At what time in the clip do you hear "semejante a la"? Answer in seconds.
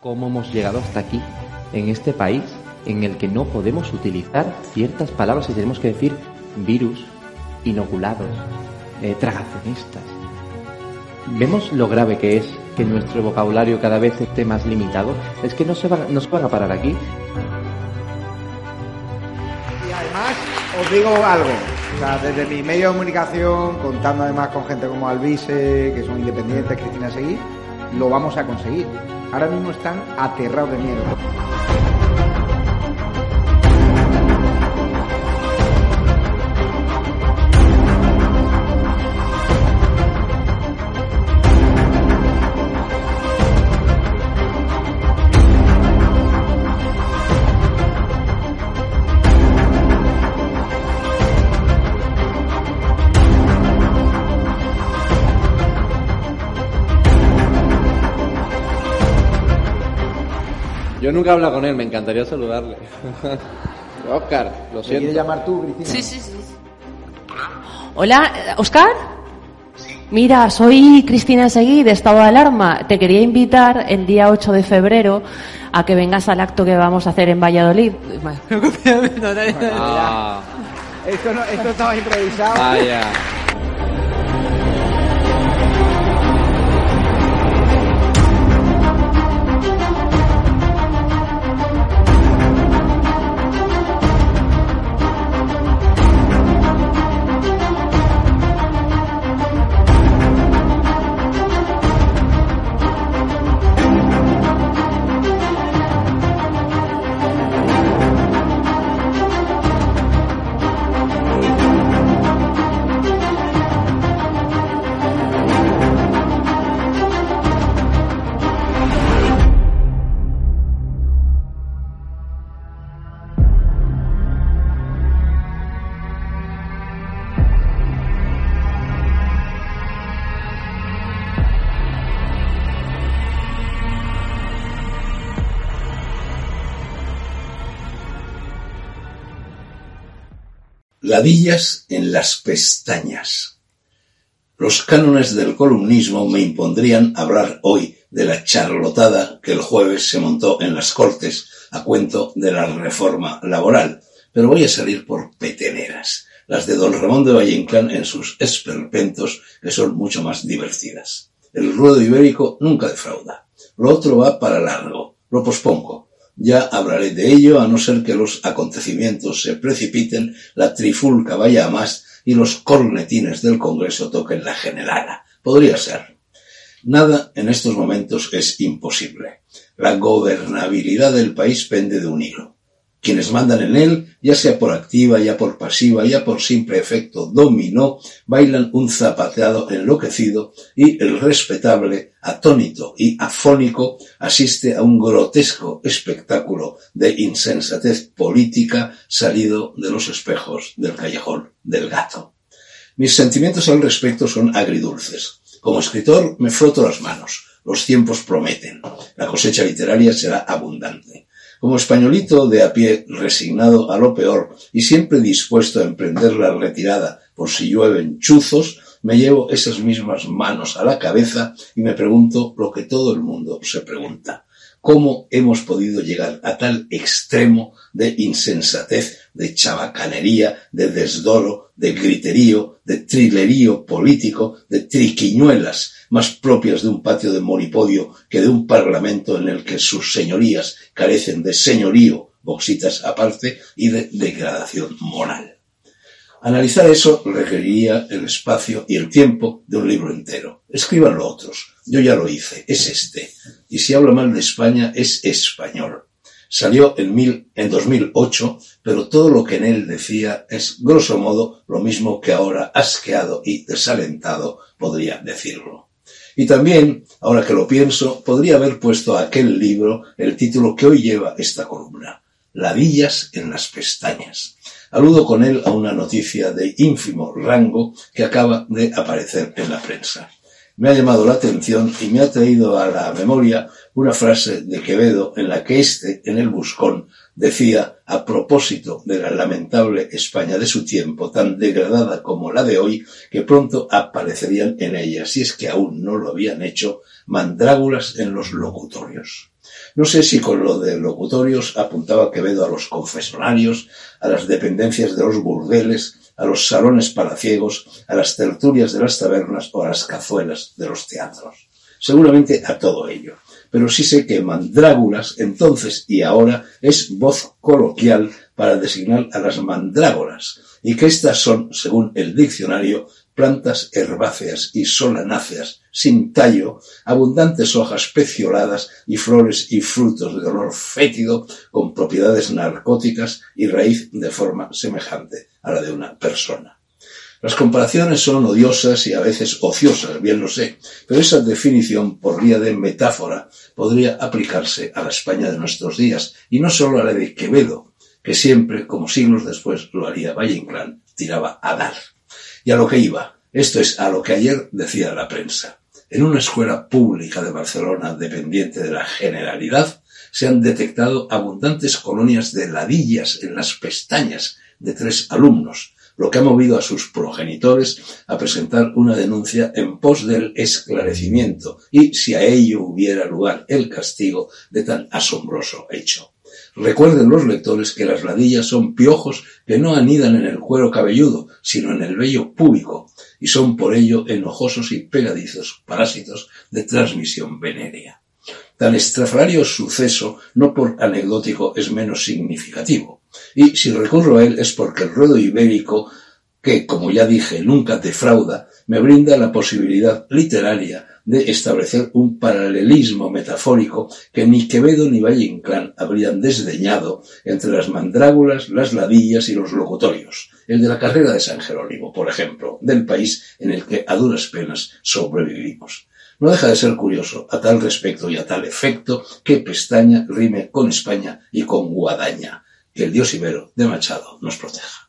334.72-335.82